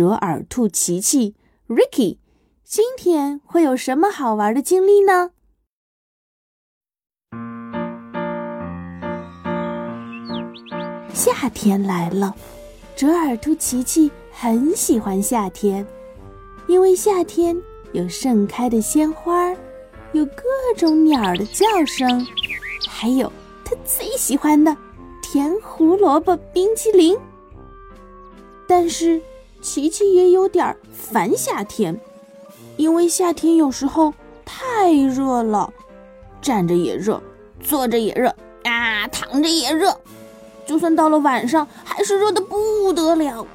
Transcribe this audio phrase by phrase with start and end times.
[0.00, 1.34] 折耳兔琪琪
[1.68, 2.16] Ricky，
[2.64, 5.32] 今天会有什么好玩的经历呢？
[11.12, 12.34] 夏天来了，
[12.96, 15.86] 折耳兔琪琪很喜欢夏天，
[16.66, 17.54] 因为夏天
[17.92, 19.54] 有盛开的鲜花，
[20.12, 20.42] 有各
[20.78, 22.26] 种鸟儿的叫声，
[22.88, 23.30] 还有
[23.62, 24.74] 他最喜欢的
[25.20, 27.14] 甜胡萝卜冰淇淋。
[28.66, 29.20] 但是，
[29.60, 32.00] 琪琪也有点烦夏天，
[32.76, 34.14] 因为夏天有时候
[34.44, 35.72] 太热了，
[36.40, 37.22] 站着也热，
[37.62, 38.34] 坐着也热，
[38.64, 39.96] 啊，躺着也热。
[40.66, 43.46] 就算到了晚上，还是热的不得了。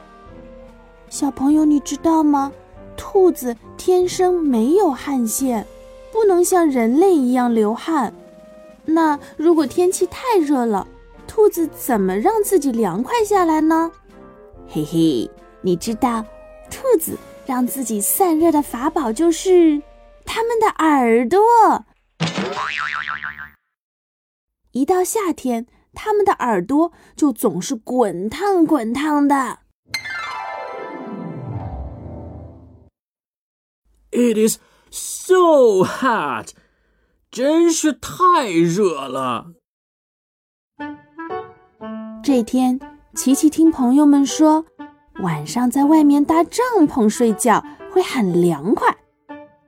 [1.10, 2.52] 小朋友，你知道吗？
[2.98, 5.66] 兔子天生没有汗腺，
[6.12, 8.14] 不能像人类一样流汗。
[8.86, 10.88] 那如果天气太热了，
[11.26, 13.92] 兔子怎么让自己凉快下来呢？
[14.68, 15.30] 嘿嘿，
[15.66, 16.24] 你知道，
[16.70, 19.82] 兔子让自己散热的法宝就是
[20.24, 21.40] 它们的耳朵。
[24.72, 25.66] 一到夏天。
[25.98, 29.60] 它们的耳朵就总是滚烫滚烫的。
[34.12, 34.58] It is
[34.92, 36.50] so hot，
[37.32, 39.54] 真是太热了。
[42.22, 42.78] 这天，
[43.16, 44.66] 琪琪听朋友们说，
[45.22, 48.96] 晚上在外面搭帐篷睡觉会很凉快。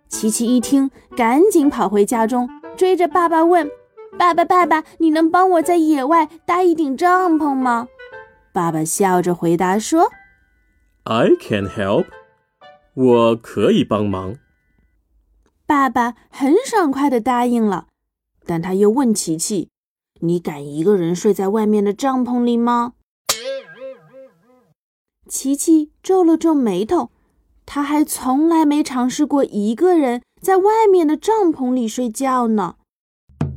[0.09, 3.69] 琪琪一听，赶紧跑回家中，追着爸爸问。
[4.17, 7.87] 爸爸，爸爸，你能帮我在野外搭一顶帐篷吗？
[8.51, 10.11] 爸爸笑着回答说
[11.03, 12.05] ：“I can help，
[12.95, 14.37] 我可以帮忙。”
[15.67, 17.87] 爸爸很爽快地答应了，
[18.45, 19.69] 但他又问琪琪
[20.21, 22.93] ：“你敢一个人睡在外面的帐篷里吗？”
[25.27, 27.11] 琪琪皱了皱眉头，
[27.65, 32.75] 他还从来没尝试过一个人在外面的帐篷里睡觉呢。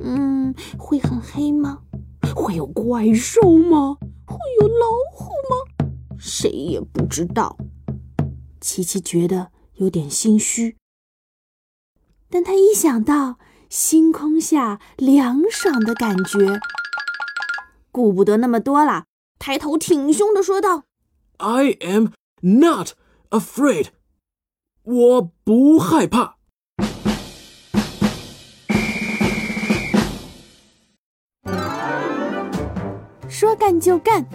[0.01, 1.83] 嗯，会很黑吗？
[2.35, 3.97] 会有怪兽吗？
[4.27, 5.87] 会有老虎吗？
[6.19, 7.57] 谁也不知道。
[8.61, 10.77] 琪琪觉得有点心虚，
[12.29, 13.37] 但他一想到
[13.69, 16.61] 星空下凉爽的感觉，
[17.91, 19.05] 顾不得那么多了，
[19.39, 20.85] 抬头挺胸的说道
[21.41, 22.09] ：“I am
[22.43, 22.91] not
[23.31, 23.87] afraid，
[24.83, 26.37] 我不害怕。”
[33.27, 34.27] 说干就干，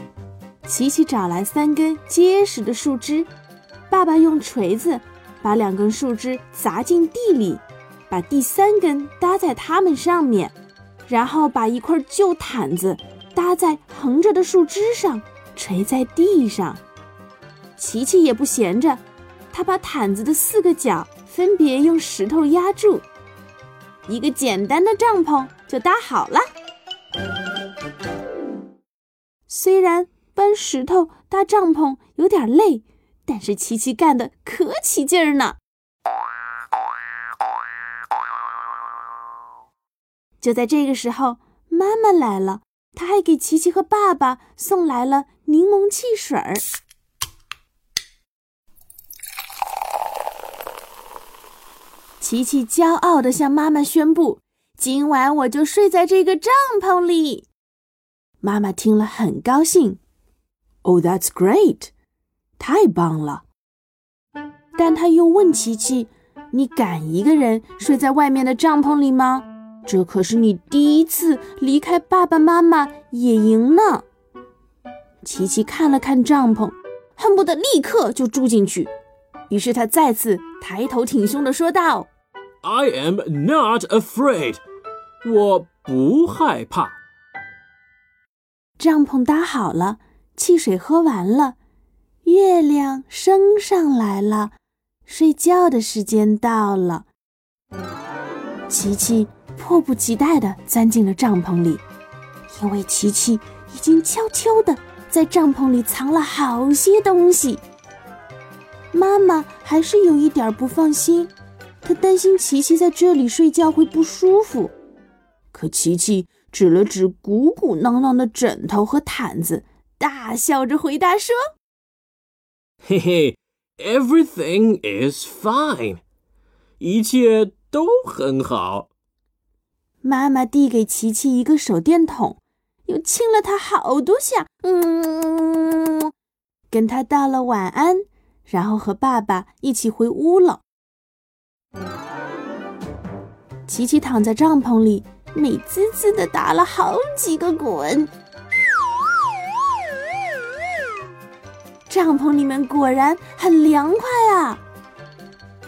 [0.66, 3.23] 琪琪找来三根结实的树枝，
[3.87, 4.99] 爸爸用锤子
[5.43, 7.59] 把两根树枝砸进地里，
[8.09, 10.51] 把第三根搭在它们上面，
[11.07, 12.97] 然后把一块旧毯子
[13.35, 15.22] 搭在横着的树枝上，
[15.55, 16.75] 垂在地上。
[17.77, 18.97] 琪琪也不闲着，
[19.51, 22.99] 他把毯子的四个角分别用石头压住，
[24.07, 26.39] 一个简单的帐篷就搭好了。
[29.47, 32.83] 虽然搬石头搭帐篷有点累，
[33.25, 35.55] 但是琪琪干的可起劲儿呢。
[40.41, 41.37] 就在这个时候，
[41.69, 42.61] 妈妈来了，
[42.93, 46.53] 她还给琪琪和爸爸送来了柠檬汽水儿。
[52.25, 54.39] 琪琪骄傲的向妈妈宣布
[54.79, 57.45] ：“今晚我就睡在这个帐篷里。”
[58.41, 59.99] 妈妈听了很高兴
[60.81, 61.89] ，Oh, that's great！
[62.57, 63.43] 太棒了。
[64.75, 66.07] 但他又问琪琪
[66.49, 69.43] ：“你敢一个人睡在外面的帐篷里吗？
[69.85, 74.03] 这可是你第一次离开爸爸妈妈野营呢。”
[75.23, 76.71] 琪琪看了看帐篷，
[77.15, 78.89] 恨不得立刻就住进去。
[79.51, 82.07] 于是他再次抬头挺胸的说道
[82.65, 84.55] ：“I am not afraid，
[85.23, 86.91] 我不害怕。”
[88.79, 89.99] 帐篷搭好了，
[90.35, 91.57] 汽水喝完了，
[92.23, 94.53] 月亮升上来了，
[95.05, 97.05] 睡觉的时间到了。
[98.67, 101.78] 琪琪迫不及待地钻进了帐篷里，
[102.63, 103.35] 因为琪琪
[103.75, 104.75] 已经悄悄地
[105.07, 107.59] 在帐篷里藏了好些东西。
[108.91, 111.28] 妈妈还是有一点不放心，
[111.85, 114.70] 她担心琪琪在这里睡觉会不舒服。
[115.52, 116.28] 可琪琪。
[116.52, 119.66] 指了指鼓鼓囊囊的枕头和毯子，
[119.97, 121.35] 大笑着回答说
[122.82, 123.37] ：“嘿嘿
[123.78, 125.97] ，everything is fine，
[126.78, 128.88] 一切都很好。”
[129.99, 132.38] 妈妈递给琪琪一个手电筒，
[132.85, 136.09] 又亲了他好多下，嗯，
[136.70, 137.97] 跟他道了晚安，
[138.46, 140.61] 然后和爸爸一起回屋了。
[143.67, 148.07] 琪琪躺在帐篷里，美滋滋的打了好几个滚。
[151.89, 154.57] 帐篷里面果然很凉快啊！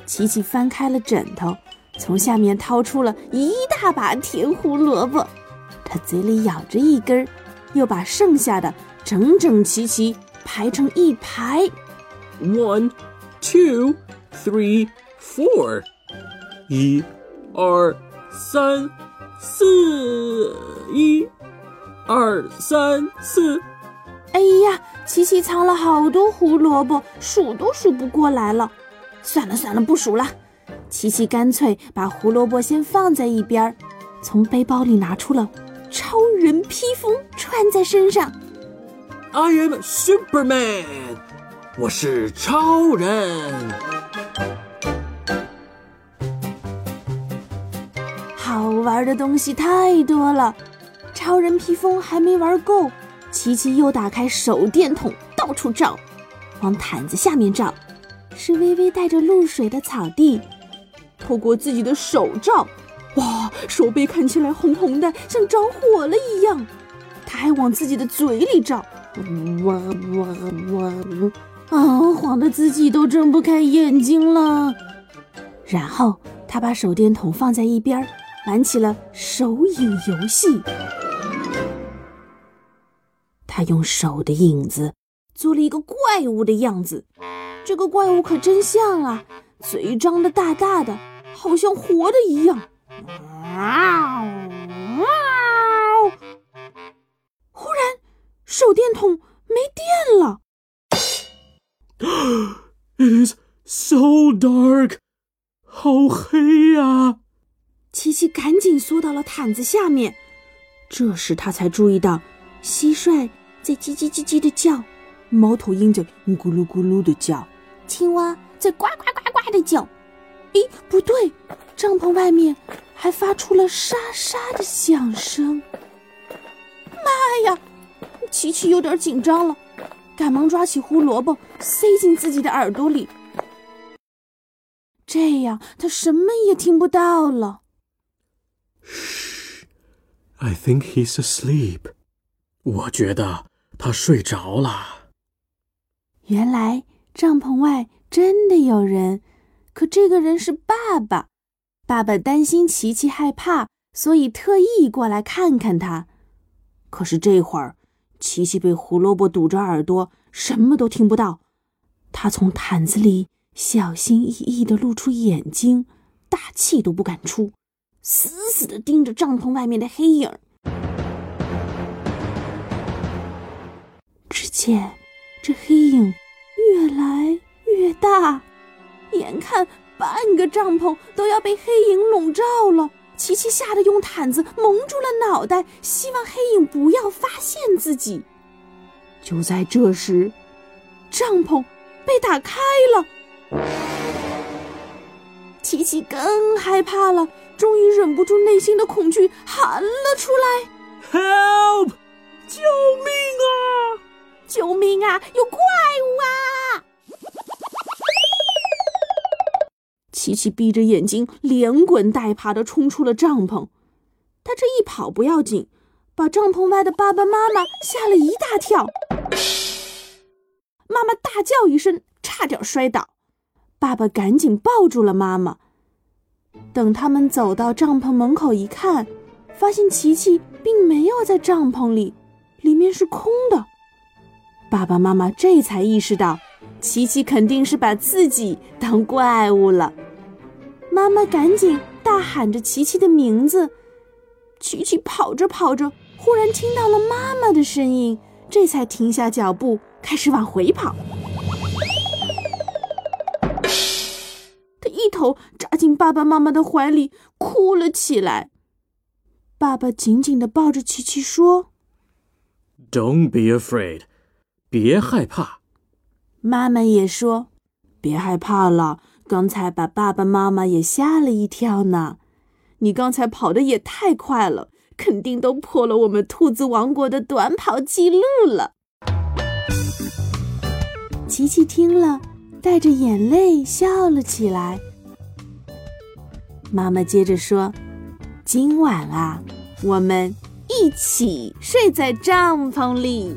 [0.05, 1.55] 琪琪翻开了枕头，
[1.97, 5.25] 从下面掏出了一大把甜胡萝卜，
[5.83, 7.27] 他嘴里咬着一根，
[7.73, 10.15] 又把剩下的整整齐齐
[10.45, 11.69] 排成一排。
[12.41, 12.91] One,
[13.41, 13.95] two,
[14.31, 14.89] three,
[15.19, 15.83] four，
[16.67, 17.01] 一、
[17.53, 17.95] 二、
[18.29, 18.89] 三、
[19.39, 20.53] 四，
[20.93, 21.27] 一、
[22.05, 23.59] 二、三、四。
[24.33, 28.69] 哎呀，琪琪藏了好多胡萝卜，数都数不过来了。
[29.23, 30.27] 算了算了，不数了。
[30.89, 33.75] 琪琪干脆把胡萝卜先放在一边，
[34.21, 35.49] 从背包里拿出了
[35.89, 38.29] 超人披风，穿在身上。
[39.31, 40.83] I am Superman，
[41.77, 43.53] 我是超人。
[48.87, 50.55] 玩的东西太多了，
[51.13, 52.89] 超人披风还没玩够。
[53.31, 55.99] 琪琪又打开手电筒，到处照，
[56.61, 57.73] 往毯子下面照，
[58.33, 60.39] 是微微带着露水的草地。
[61.19, 62.65] 透过自己的手照，
[63.15, 66.65] 哇，手背看起来红红的，像着火了一样。
[67.25, 68.85] 他还往自己的嘴里照，
[69.65, 69.73] 哇
[70.15, 70.27] 哇
[70.71, 71.77] 哇！
[71.77, 74.73] 啊，晃得自己都睁不开眼睛了。
[75.65, 76.15] 然后
[76.47, 78.07] 他把手电筒放在一边儿，
[78.47, 80.61] 玩起了手影游戏。
[83.45, 84.93] 他用手的影子
[85.35, 87.05] 做了一个怪物的样子，
[87.65, 89.25] 这个怪物可真像啊！
[89.59, 90.97] 嘴张得大大的，
[91.35, 92.57] 好像活的一样。
[97.51, 97.99] 忽然，
[98.45, 100.39] 手电筒没电了。
[102.97, 103.35] It is
[103.65, 103.97] so
[104.31, 104.99] dark，
[105.65, 107.15] 好黑呀！
[107.15, 107.26] 琪
[108.17, 110.15] 琪赶紧缩到了毯子下面。
[110.89, 112.19] 这时他才注意到，
[112.63, 113.29] 蟋蟀。
[113.61, 114.83] 在叽叽叽叽的叫，
[115.29, 117.47] 猫头鹰在咕噜咕噜的叫，
[117.85, 119.87] 青蛙在呱呱呱呱的叫。
[120.53, 121.31] 咦，不对，
[121.75, 122.55] 帐篷外面
[122.95, 125.61] 还发出了沙沙的响声。
[126.91, 127.59] 妈呀！
[128.31, 129.55] 琪琪有点紧张了，
[130.15, 133.07] 赶忙抓起胡萝卜塞进自己的耳朵里，
[135.05, 137.59] 这样他什么也听不到了。
[140.37, 141.81] I think he's asleep。
[142.63, 143.45] 我觉得。
[143.79, 145.11] 他睡着了。
[146.29, 149.21] 原来帐篷外真的有人，
[149.71, 151.27] 可这个人是爸爸。
[151.85, 156.07] 爸爸担心琪琪害怕，所以特意过来看看他。
[156.89, 157.75] 可是这会儿，
[158.19, 161.41] 琪琪被胡萝卜堵着耳朵，什么都听不到。
[162.11, 165.85] 他从毯子里小心翼翼地露出眼睛，
[166.27, 167.51] 大气都不敢出，
[168.09, 170.31] 死死地盯着帐篷外面的黑影。
[174.29, 174.91] 只见
[175.43, 176.13] 这黑影
[176.55, 178.41] 越来越大，
[179.11, 179.67] 眼看
[179.97, 182.89] 半个帐篷都要被黑影笼罩了。
[183.17, 188.23] 琪琪吓得用毯子蒙住了脑袋，希望黑影不要发现自己。
[189.21, 190.31] 就在这时，
[191.11, 191.61] 帐篷
[192.05, 192.61] 被打开
[192.95, 193.05] 了，
[195.67, 200.63] 琪琪更害怕了，终于忍不住内心的恐惧，喊了出来
[201.11, 201.89] ：“Help！
[202.47, 202.61] 救
[203.03, 203.11] 命
[203.43, 203.99] 啊！”
[204.47, 205.21] 救命啊！
[205.35, 206.85] 有怪物啊！
[210.13, 213.67] 琪琪闭着眼睛，连滚带爬的冲出了帐篷。
[214.45, 215.67] 他这一跑不要紧，
[216.15, 218.87] 把帐篷外的爸爸妈妈吓了一大跳。
[220.87, 223.09] 妈妈大叫一声，差点摔倒。
[223.79, 225.57] 爸爸赶紧抱住了妈妈。
[226.73, 229.05] 等他们走到帐篷门口一看，
[229.55, 232.13] 发现琪琪并没有在帐篷里，
[232.61, 233.65] 里面是空的。
[234.69, 236.39] 爸爸妈妈这才意识到，
[236.81, 239.93] 琪琪肯定是把自己当怪物了。
[240.91, 243.69] 妈妈赶紧大喊着琪琪的名字，
[244.59, 248.17] 琪琪跑着跑着，忽然听到了妈妈的声音，
[248.49, 250.95] 这才停下脚步，开始往回跑。
[255.07, 258.49] 一头扎进爸爸妈妈的怀里，哭了起来。
[259.57, 261.71] 爸爸紧紧的抱着琪琪说
[262.91, 264.01] ：“Don't be afraid。”
[264.69, 265.61] 别害怕，
[266.41, 267.47] 妈妈也说
[268.01, 272.17] ：“别害怕了，刚才把爸爸妈妈也吓了一跳呢。
[272.79, 278.73] 你刚才跑的也太快了，肯定都破了我们兔子王国的短跑记录了。”
[281.29, 282.19] 琪琪听了，
[282.61, 284.77] 带着眼泪笑了起来。
[286.71, 287.71] 妈妈接着说
[288.43, 289.41] ：“今晚啊，
[289.83, 290.35] 我们
[290.67, 293.35] 一起睡在帐篷里。”